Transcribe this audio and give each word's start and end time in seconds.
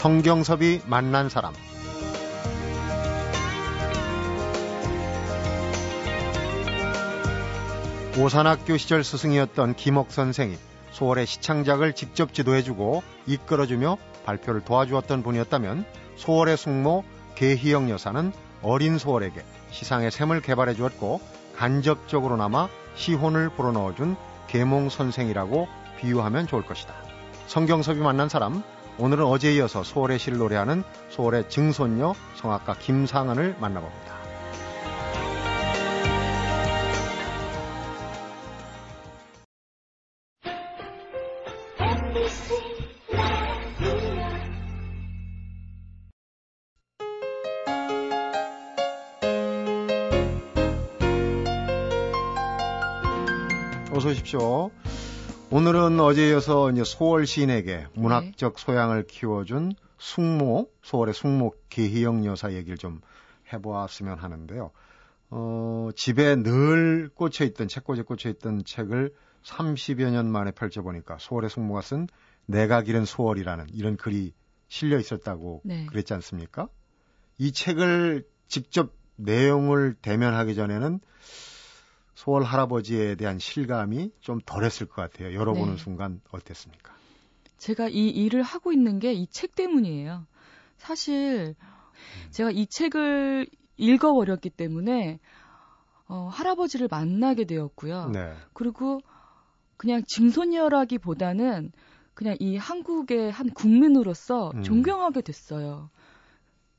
성경섭이 0.00 0.80
만난 0.86 1.28
사람 1.28 1.52
오산학교 8.18 8.78
시절 8.78 9.04
스승이었던 9.04 9.74
김옥 9.74 10.10
선생이 10.10 10.56
소월의 10.92 11.26
시창작을 11.26 11.92
직접 11.92 12.32
지도해주고 12.32 13.02
이끌어주며 13.26 13.98
발표를 14.24 14.62
도와주었던 14.62 15.22
분이었다면 15.22 15.84
소월의 16.16 16.56
숙모 16.56 17.04
계희영 17.34 17.90
여사는 17.90 18.32
어린 18.62 18.96
소월에게 18.96 19.44
시상의 19.70 20.10
샘을 20.10 20.40
개발해 20.40 20.72
주었고 20.76 21.20
간접적으로나마 21.58 22.70
시혼을 22.94 23.50
불어넣어준 23.50 24.16
계몽 24.46 24.88
선생이라고 24.88 25.68
비유하면 25.98 26.46
좋을 26.46 26.64
것이다. 26.64 26.94
성경섭이 27.48 27.98
만난 27.98 28.30
사람 28.30 28.62
오늘은 29.00 29.24
어제에 29.24 29.54
이어서 29.54 29.82
소월의 29.82 30.18
시를 30.18 30.36
노래하는 30.38 30.84
소월의 31.08 31.48
증손녀 31.48 32.14
성악가 32.36 32.74
김상은을 32.74 33.56
만나봅니다. 33.58 34.19
오늘은 55.52 55.98
어제 55.98 56.28
이어서 56.28 56.70
이제 56.70 56.84
소월 56.84 57.26
시인에게 57.26 57.88
문학적 57.94 58.56
소양을 58.60 59.08
키워준 59.08 59.72
숙모, 59.98 60.70
소월의 60.82 61.12
숙모 61.12 61.52
계희영 61.70 62.24
여사 62.24 62.52
얘기를 62.52 62.78
좀 62.78 63.00
해보았으면 63.52 64.18
하는데요. 64.18 64.70
어, 65.30 65.88
집에 65.96 66.36
늘 66.36 67.10
꽂혀있던, 67.12 67.66
책꽂이에 67.66 68.04
꽂혀있던 68.04 68.62
책을 68.64 69.12
30여 69.42 70.12
년 70.12 70.30
만에 70.30 70.52
펼쳐보니까 70.52 71.18
소월의 71.18 71.50
숙모가 71.50 71.80
쓴 71.80 72.06
내가 72.46 72.82
기른 72.82 73.04
소월이라는 73.04 73.70
이런 73.72 73.96
글이 73.96 74.32
실려 74.68 75.00
있었다고 75.00 75.62
네. 75.64 75.86
그랬지 75.86 76.14
않습니까? 76.14 76.68
이 77.38 77.50
책을 77.50 78.24
직접 78.46 78.92
내용을 79.16 79.96
대면하기 80.00 80.54
전에는 80.54 81.00
소월 82.14 82.42
할아버지에 82.42 83.14
대한 83.14 83.38
실감이 83.38 84.12
좀 84.20 84.40
덜했을 84.44 84.86
것 84.86 84.96
같아요. 84.96 85.34
열어보는 85.34 85.76
네. 85.76 85.82
순간 85.82 86.20
어땠습니까? 86.30 86.94
제가 87.58 87.88
이 87.88 88.08
일을 88.08 88.42
하고 88.42 88.72
있는 88.72 88.98
게 88.98 89.12
이 89.12 89.26
책 89.30 89.54
때문이에요. 89.54 90.26
사실 90.78 91.54
제가 92.30 92.50
이 92.50 92.66
책을 92.66 93.46
읽어버렸기 93.76 94.50
때문에 94.50 95.18
어, 96.08 96.28
할아버지를 96.32 96.88
만나게 96.90 97.44
되었고요. 97.44 98.10
네. 98.10 98.34
그리고 98.52 99.00
그냥 99.76 100.02
증손녀라기보다는 100.06 101.72
그냥 102.14 102.36
이 102.40 102.56
한국의 102.56 103.30
한 103.30 103.50
국민으로서 103.50 104.50
음. 104.54 104.62
존경하게 104.62 105.22
됐어요. 105.22 105.90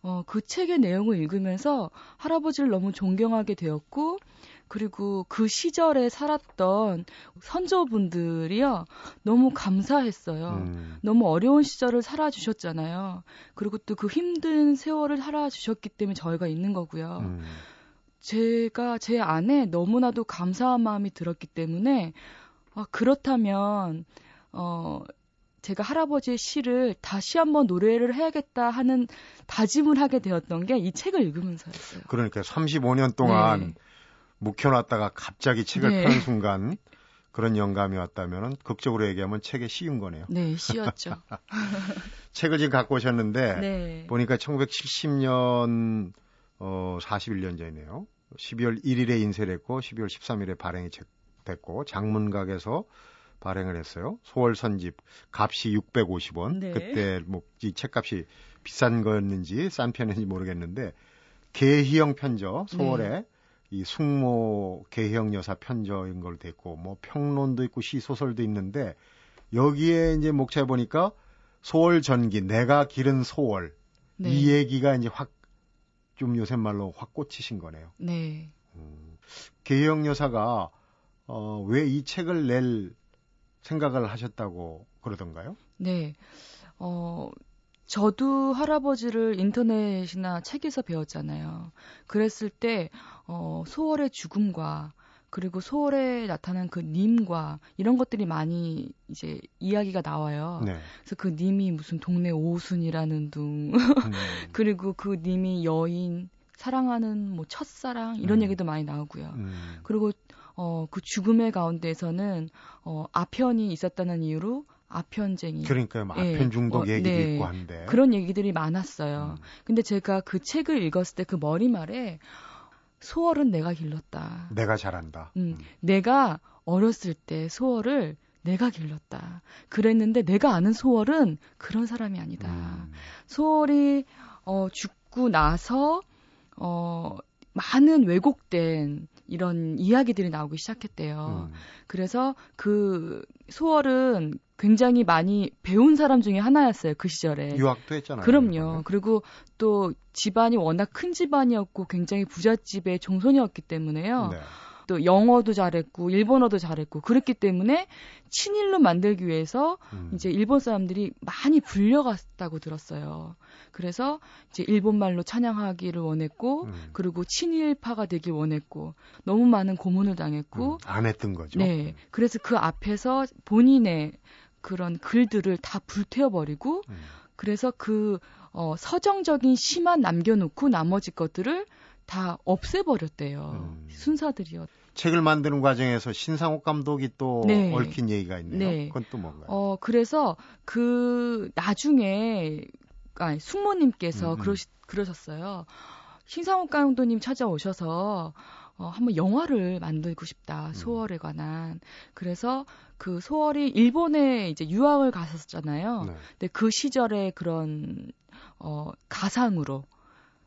어, 0.04 0.24
그 0.26 0.42
책의 0.42 0.80
내용을 0.80 1.18
읽으면서 1.18 1.90
할아버지를 2.18 2.70
너무 2.70 2.92
존경하게 2.92 3.56
되었고, 3.56 4.18
그리고 4.72 5.26
그 5.28 5.50
시절에 5.50 6.08
살았던 6.08 7.04
선조분들이요, 7.42 8.86
너무 9.24 9.52
감사했어요. 9.54 10.64
음, 10.66 10.98
너무 11.02 11.28
어려운 11.28 11.62
시절을 11.62 12.02
살아주셨잖아요. 12.02 13.24
그리고 13.54 13.78
또 13.80 13.96
그 13.96 14.08
힘든 14.08 14.76
세월을 14.76 15.18
살아주셨기 15.18 15.90
때문에 15.90 16.14
저희가 16.14 16.48
있는 16.48 16.72
거고요. 16.72 17.18
음, 17.20 17.44
제가 18.22 18.98
제 18.98 19.20
안에 19.20 19.66
너무나도 19.66 20.24
감사한 20.24 20.80
마음이 20.80 21.14
들었기 21.14 21.48
때문에 21.48 22.14
아, 22.74 22.86
그렇다면 22.92 24.06
어 24.54 25.04
제가 25.62 25.84
할아버지의 25.84 26.38
시를 26.38 26.96
다시 27.02 27.38
한번 27.38 27.68
노래를 27.68 28.16
해야겠다 28.16 28.70
하는 28.70 29.06
다짐을 29.48 30.00
하게 30.00 30.20
되었던 30.20 30.66
게 30.66 30.78
이 30.78 30.94
책을 30.94 31.22
읽으면서였어요. 31.24 32.04
그러니까 32.08 32.40
35년 32.40 33.18
동안 33.18 33.60
네. 33.60 33.74
묵혀놨다가 34.42 35.12
갑자기 35.14 35.64
책을 35.64 35.90
네. 35.90 36.04
펴는 36.04 36.20
순간 36.22 36.78
그런 37.32 37.56
영감이 37.56 37.96
왔다면 37.96 38.58
극적으로 38.64 39.08
얘기하면 39.08 39.42
책에 39.42 39.68
씌운 39.70 40.00
거네요. 40.00 40.26
네, 40.30 40.56
시였죠. 40.58 41.16
책을 42.34 42.58
지금 42.58 42.72
갖고 42.72 42.96
오셨는데 42.96 43.60
네. 43.62 44.06
보니까 44.08 44.36
1970년 44.38 46.12
어 46.60 46.98
41년 47.02 47.58
전이네요. 47.58 48.06
12월 48.38 48.84
1일에 48.84 49.22
인쇄를 49.22 49.54
했고 49.56 49.80
12월 49.80 50.08
13일에 50.08 50.58
발행이 50.58 50.90
책- 50.90 51.08
됐고 51.44 51.86
장문각에서 51.86 52.84
발행을 53.40 53.76
했어요. 53.76 54.20
소월 54.24 54.56
선집 54.56 54.96
값이 55.32 55.76
650원. 55.78 56.58
네. 56.60 56.72
그때 56.72 57.20
뭐 57.26 57.42
이 57.64 57.74
책값이 57.74 58.26
비싼 58.64 59.04
거였는지 59.04 59.70
싼 59.70 59.92
편인지 59.92 60.26
모르겠는데 60.26 60.94
계희영 61.54 62.16
편저 62.16 62.66
소월에 62.70 63.10
네. 63.10 63.26
이 63.72 63.84
숙모 63.84 64.86
계희영 64.90 65.34
여사 65.34 65.56
편저인 65.56 66.20
걸로 66.20 66.38
됐고 66.38 66.76
뭐 66.76 66.98
평론도 67.02 67.64
있고 67.66 67.82
시 67.82 68.00
소설도 68.00 68.44
있는데 68.44 68.96
여기에 69.54 70.16
이제 70.16 70.32
목차에 70.32 70.66
보니까 70.66 71.12
소월 71.62 72.02
전기 72.02 72.42
내가 72.42 72.86
기른 72.86 73.24
소월 73.24 73.74
네. 74.18 74.30
이 74.30 74.50
얘기가 74.52 74.96
이제 74.96 75.08
확 75.08 75.32
좀 76.22 76.38
요새 76.38 76.56
말로 76.56 76.94
확 76.96 77.14
꽂히신 77.16 77.58
거네요. 77.58 77.92
네. 77.98 78.52
음. 78.76 79.18
계영 79.64 80.06
여사가 80.06 80.70
어, 81.26 81.66
왜 81.68 81.88
이 81.88 82.04
책을 82.04 82.46
낼 82.46 82.94
생각을 83.62 84.08
하셨다고 84.08 84.86
그러던가요? 85.02 85.56
네. 85.78 86.14
어, 86.78 87.32
저도 87.88 88.54
할아버지를 88.54 89.40
인터넷이나 89.40 90.42
책에서 90.42 90.84
배웠잖아요. 90.84 91.72
그랬을 92.06 92.52
때, 92.52 92.92
어, 93.34 93.64
소월의 93.66 94.10
죽음과, 94.10 94.92
그리고 95.30 95.62
소월에 95.62 96.28
나타난 96.28 96.68
그 96.68 96.82
님과, 96.82 97.60
이런 97.78 97.98
것들이 97.98 98.26
많이 98.26 98.92
이제 99.08 99.40
이야기가 99.60 100.02
나와요. 100.04 100.62
네. 100.66 100.78
그래서 101.00 101.16
그 101.16 101.30
님이 101.30 101.72
무슨 101.72 102.00
동네 102.00 102.30
오순이라는 102.30 103.32
둥, 103.32 103.72
음. 103.74 103.74
그리고 104.52 104.92
그 104.92 105.16
님이 105.24 105.64
여인, 105.64 106.30
사랑하는 106.58 107.34
뭐 107.34 107.46
첫사랑, 107.48 108.18
이런 108.18 108.40
음. 108.40 108.44
얘기도 108.44 108.66
많이 108.66 108.84
나오고요. 108.84 109.28
음. 109.28 109.80
그리고 109.84 110.12
어, 110.56 110.88
그 110.92 111.00
죽음의 111.02 111.54
가운데에서는 111.54 112.50
어, 112.84 113.06
아편이 113.14 113.72
있었다는 113.72 114.24
이유로 114.24 114.66
아편쟁이 114.90 115.64
그러니까요. 115.64 116.04
뭐 116.04 116.18
예. 116.18 116.36
아편 116.36 116.52
중독 116.52 116.82
어, 116.82 116.88
얘기도 116.88 117.10
네. 117.10 117.34
있고 117.36 117.46
한데. 117.46 117.86
그런 117.88 118.14
얘기들이 118.14 118.52
많았어요. 118.52 119.38
음. 119.38 119.44
근데 119.64 119.82
제가 119.82 120.20
그 120.20 120.40
책을 120.40 120.84
읽었을 120.84 121.16
때 121.16 121.24
그 121.24 121.38
머리말에 121.40 122.20
소월은 123.02 123.52
내가 123.52 123.74
길렀다. 123.74 124.50
내가 124.52 124.78
잘한다. 124.78 125.32
음, 125.38 125.58
내가 125.80 126.40
어렸을 126.64 127.14
때 127.14 127.50
소월을 127.50 128.16
내가 128.44 128.70
길렀다. 128.70 129.42
그랬는데 129.70 130.24
내가 130.24 130.54
아는 130.54 130.74
소월은 130.74 131.38
그런 131.58 131.86
사람이 131.86 132.20
아니다. 132.20 132.50
음. 132.50 132.92
소월이 133.28 134.06
어, 134.46 134.68
죽고 134.72 135.30
나서 135.30 136.02
어, 136.56 137.18
많은 137.54 138.08
왜곡된 138.08 139.08
이런 139.28 139.78
이야기들이 139.78 140.30
나오기 140.30 140.58
시작했대요. 140.58 141.50
음. 141.52 141.54
그래서 141.88 142.36
그 142.56 143.24
소월은 143.50 144.40
굉장히 144.62 145.04
많이 145.04 145.50
배운 145.64 145.96
사람 145.96 146.22
중에 146.22 146.38
하나였어요. 146.38 146.94
그 146.96 147.08
시절에. 147.08 147.58
유학도 147.58 147.96
했잖아요. 147.96 148.24
그럼요. 148.24 148.84
그리고 148.86 149.24
또 149.58 149.92
집안이 150.14 150.56
워낙 150.56 150.92
큰 150.94 151.14
집안이었고 151.14 151.86
굉장히 151.86 152.26
부잣집의 152.26 153.00
종손이었기 153.00 153.64
때문에요. 153.64 154.30
네. 154.32 154.38
또 154.86 155.04
영어도 155.06 155.54
잘했고 155.54 156.10
일본어도 156.10 156.60
잘했고 156.60 157.02
그랬기 157.02 157.34
때문에 157.36 157.88
친일로 158.30 158.78
만들기 158.80 159.26
위해서 159.26 159.78
음. 159.94 160.12
이제 160.14 160.30
일본 160.30 160.60
사람들이 160.60 161.12
많이 161.22 161.60
불려갔다고 161.62 162.60
들었어요. 162.60 163.36
그래서 163.72 164.20
이제 164.50 164.64
일본말로 164.68 165.24
찬양하기를 165.24 166.02
원했고 166.02 166.66
음. 166.66 166.74
그리고 166.92 167.24
친일파가 167.24 168.06
되길 168.06 168.34
원했고 168.34 168.94
너무 169.24 169.46
많은 169.46 169.78
고문을 169.78 170.16
당했고 170.16 170.74
음. 170.74 170.78
안 170.86 171.06
했던 171.06 171.34
거죠. 171.34 171.58
네. 171.58 171.96
그래서 172.12 172.38
그 172.44 172.58
앞에서 172.58 173.26
본인의 173.46 174.14
그런 174.62 174.98
글들을 174.98 175.58
다 175.58 175.80
불태워버리고 175.86 176.82
음. 176.88 176.98
그래서 177.36 177.72
그 177.76 178.20
어, 178.52 178.76
서정적인 178.78 179.56
시만 179.56 180.02
남겨놓고 180.02 180.70
나머지 180.70 181.12
것들을 181.12 181.66
다 182.06 182.38
없애버렸대요. 182.44 183.52
음. 183.54 183.88
순사들이요. 183.90 184.68
책을 184.94 185.22
만드는 185.22 185.62
과정에서 185.62 186.12
신상옥 186.12 186.64
감독이 186.64 187.10
또 187.18 187.44
네. 187.48 187.74
얽힌 187.74 188.10
얘기가 188.10 188.40
있네요. 188.40 188.60
네. 188.60 188.88
그건 188.88 189.06
또 189.10 189.18
뭔가요? 189.18 189.46
어, 189.48 189.78
그래서 189.80 190.36
그 190.66 191.50
나중에 191.56 192.66
아니 193.16 193.40
숙모님께서 193.40 194.34
음, 194.34 194.38
음. 194.38 194.42
그러시 194.42 194.66
그러셨어요. 194.88 195.66
신상욱 196.26 196.70
감독님 196.70 197.20
찾아오셔서 197.20 198.34
어, 198.82 198.88
한번 198.90 199.16
영화를 199.16 199.80
만들고 199.80 200.26
싶다 200.26 200.70
음. 200.70 200.74
소월에 200.74 201.18
관한 201.18 201.80
그래서 202.16 202.66
그 202.98 203.20
소월이 203.20 203.70
일본에 203.70 204.50
이제 204.50 204.68
유학을 204.68 205.12
갔었잖아요. 205.12 206.06
네. 206.06 206.14
근데 206.32 206.48
그 206.48 206.72
시절의 206.72 207.34
그런 207.34 208.12
어 208.58 208.92
가상으로 209.08 209.84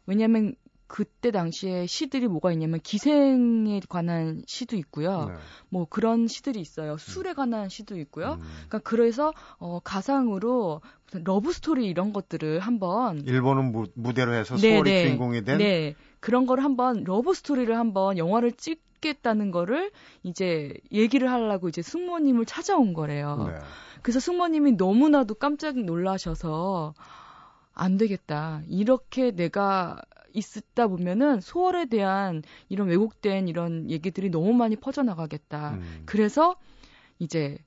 왜냐하면 0.06 0.54
그때 0.86 1.30
당시에 1.30 1.86
시들이 1.86 2.28
뭐가 2.28 2.52
있냐면 2.52 2.78
기생에 2.80 3.80
관한 3.88 4.42
시도 4.46 4.76
있고요. 4.76 5.26
네. 5.26 5.34
뭐 5.68 5.86
그런 5.88 6.28
시들이 6.28 6.60
있어요. 6.60 6.96
술에 6.98 7.32
관한 7.32 7.68
시도 7.68 7.98
있고요. 7.98 8.34
음. 8.34 8.40
그러니까 8.68 8.78
그래서 8.80 9.32
어 9.58 9.80
가상으로 9.82 10.82
무슨 11.06 11.24
러브 11.24 11.52
스토리 11.52 11.86
이런 11.86 12.12
것들을 12.12 12.60
한번 12.60 13.22
일본을 13.26 13.72
무, 13.72 13.86
무대로 13.94 14.34
해서 14.34 14.56
네, 14.56 14.72
소월이 14.72 14.90
네. 14.90 15.02
주인공이 15.04 15.44
된 15.44 15.58
네. 15.58 15.94
그런 16.24 16.46
거를 16.46 16.64
한번 16.64 17.04
러브 17.04 17.34
스토리를 17.34 17.76
한번 17.76 18.16
영화를 18.16 18.52
찍겠다는 18.52 19.50
거를 19.50 19.90
이제 20.22 20.72
얘기를 20.90 21.30
하려고 21.30 21.68
이제 21.68 21.82
숙모님을 21.82 22.46
찾아온 22.46 22.94
거래요. 22.94 23.50
네. 23.50 23.58
그래서 24.00 24.20
숙모님이 24.20 24.72
너무나도 24.72 25.34
깜짝 25.34 25.78
놀라셔서 25.78 26.94
안 27.74 27.98
되겠다. 27.98 28.62
이렇게 28.68 29.32
내가 29.32 30.00
있다 30.32 30.86
보면은 30.86 31.42
소월에 31.42 31.84
대한 31.90 32.42
이런 32.70 32.88
왜곡된 32.88 33.46
이런 33.46 33.90
얘기들이 33.90 34.30
너무 34.30 34.54
많이 34.54 34.76
퍼져나가겠다. 34.76 35.74
음. 35.74 36.02
그래서 36.06 36.56
이제 37.18 37.58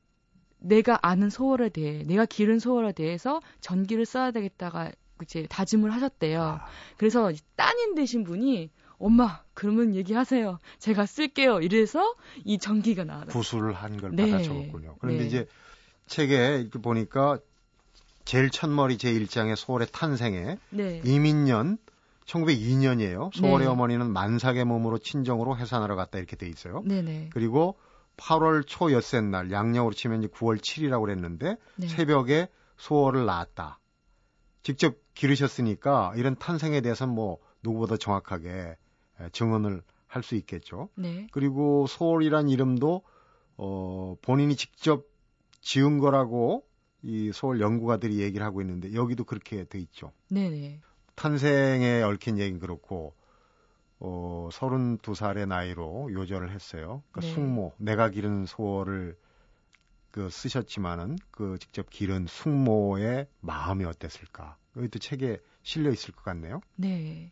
내가 0.57 0.97
아는 1.03 1.29
소월에 1.29 1.69
대해, 1.69 2.01
내가 2.07 2.25
기른 2.25 2.57
소월에 2.57 2.93
대해서 2.93 3.39
전기를 3.61 4.07
써야 4.07 4.31
되겠다가 4.31 4.89
이제 5.23 5.45
다짐을 5.49 5.91
하셨대요. 5.93 6.41
아, 6.41 6.65
그래서 6.97 7.31
따님 7.55 7.95
되신 7.95 8.23
분이 8.23 8.69
엄마 8.99 9.41
그러면 9.53 9.95
얘기하세요. 9.95 10.59
제가 10.79 11.05
쓸게요. 11.05 11.61
이래서 11.61 12.15
이 12.45 12.57
전기가 12.57 13.03
나왔어요. 13.03 13.31
구술을 13.31 13.73
한 13.73 13.97
걸 13.97 14.15
네. 14.15 14.31
받아 14.31 14.43
적었군요. 14.43 14.95
그런데 14.99 15.21
네. 15.21 15.27
이제 15.27 15.47
책에 16.07 16.59
이렇게 16.61 16.79
보니까 16.79 17.39
제일 18.25 18.49
첫머리 18.49 18.97
제1장의 18.97 19.55
소월의 19.55 19.87
탄생에 19.91 20.57
네. 20.71 21.01
이민년 21.05 21.77
1902년이에요. 22.25 23.33
소월의 23.33 23.67
네. 23.67 23.71
어머니는 23.71 24.11
만삭의 24.11 24.65
몸으로 24.65 24.97
친정으로 24.97 25.57
해산하러 25.57 25.95
갔다 25.95 26.17
이렇게 26.17 26.35
돼 26.35 26.47
있어요. 26.47 26.81
네네. 26.85 27.29
그리고 27.31 27.77
8월 28.17 28.65
초 28.65 28.91
엿새 28.91 29.21
날 29.21 29.51
양력으로 29.51 29.93
치면 29.93 30.23
이제 30.23 30.27
9월 30.33 30.59
7일이라고 30.59 31.01
그랬는데 31.01 31.55
네. 31.75 31.87
새벽에 31.87 32.49
소월을 32.77 33.25
낳았다. 33.25 33.79
직접 34.63 34.95
기르셨으니까 35.17 36.13
이런 36.15 36.35
탄생에 36.35 36.81
대해서는 36.81 37.13
뭐 37.13 37.39
누구보다 37.63 37.97
정확하게 37.97 38.77
에, 39.19 39.29
증언을 39.31 39.81
할 40.07 40.23
수 40.23 40.35
있겠죠. 40.35 40.89
네. 40.95 41.27
그리고 41.31 41.85
소월이란 41.87 42.49
이름도 42.49 43.03
어 43.57 44.15
본인이 44.21 44.55
직접 44.55 45.05
지은 45.61 45.99
거라고 45.99 46.65
이 47.03 47.31
소월 47.33 47.59
연구가들이 47.59 48.19
얘기를 48.19 48.45
하고 48.45 48.61
있는데 48.61 48.93
여기도 48.93 49.25
그렇게 49.25 49.65
돼 49.65 49.79
있죠. 49.79 50.11
네네. 50.29 50.79
탄생에 51.15 52.01
얽힌 52.03 52.37
얘기는 52.37 52.59
그렇고 52.59 53.13
어 53.99 54.49
32살의 54.51 55.47
나이로 55.47 56.13
요절을 56.13 56.51
했어요. 56.51 57.03
그러니까 57.11 57.21
네. 57.21 57.33
숙모 57.33 57.73
내가 57.77 58.09
기른 58.09 58.45
소월을 58.45 59.17
그 60.11 60.29
쓰셨지만은 60.29 61.17
그 61.31 61.57
직접 61.59 61.89
기른 61.89 62.25
숙모의 62.27 63.27
마음이 63.41 63.85
어땠을까? 63.85 64.57
여기도 64.75 64.99
책에 64.99 65.39
실려 65.63 65.91
있을 65.91 66.13
것 66.13 66.23
같네요. 66.23 66.61
네. 66.75 67.31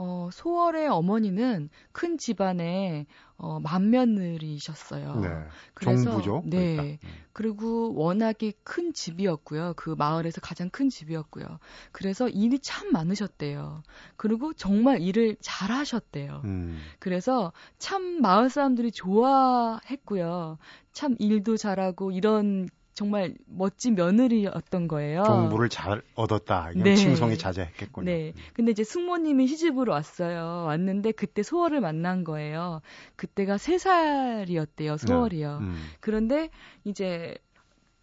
어, 0.00 0.28
소월의 0.32 0.86
어머니는 0.88 1.70
큰 1.92 2.18
집안의 2.18 3.06
어, 3.36 3.58
맏며느리셨어요. 3.60 5.16
네. 5.20 5.28
그래서- 5.74 6.04
종부죠. 6.10 6.42
네. 6.46 6.76
그러니까. 6.76 7.06
음. 7.06 7.10
그리고 7.32 7.94
워낙에 7.94 8.52
큰 8.64 8.92
집이었고요. 8.92 9.74
그 9.76 9.94
마을에서 9.98 10.40
가장 10.40 10.70
큰 10.70 10.88
집이었고요. 10.88 11.46
그래서 11.92 12.28
일이 12.28 12.58
참 12.60 12.90
많으셨대요. 12.92 13.82
그리고 14.16 14.52
정말 14.54 15.00
일을 15.00 15.36
잘 15.40 15.70
하셨대요. 15.72 16.42
음. 16.44 16.78
그래서 16.98 17.52
참 17.78 18.20
마을 18.22 18.50
사람들이 18.50 18.90
좋아했고요. 18.92 20.58
참 20.92 21.14
일도 21.18 21.56
잘하고 21.56 22.10
이런 22.12 22.68
정말 22.98 23.32
멋진 23.46 23.94
며느리였던 23.94 24.88
거예요. 24.88 25.22
종부를 25.22 25.68
잘 25.68 26.02
얻었다. 26.16 26.72
네. 26.74 26.96
칭송이 26.96 27.38
자자했겠군요. 27.38 28.04
네. 28.06 28.32
근데 28.54 28.72
이제 28.72 28.82
숙모님이 28.82 29.46
시집으로 29.46 29.92
왔어요. 29.92 30.64
왔는데 30.66 31.12
그때 31.12 31.44
소월을 31.44 31.80
만난 31.80 32.24
거예요. 32.24 32.82
그때가 33.14 33.56
세 33.56 33.78
살이었대요. 33.78 34.96
소월이요. 34.96 35.58
음. 35.60 35.76
그런데 36.00 36.50
이제 36.82 37.36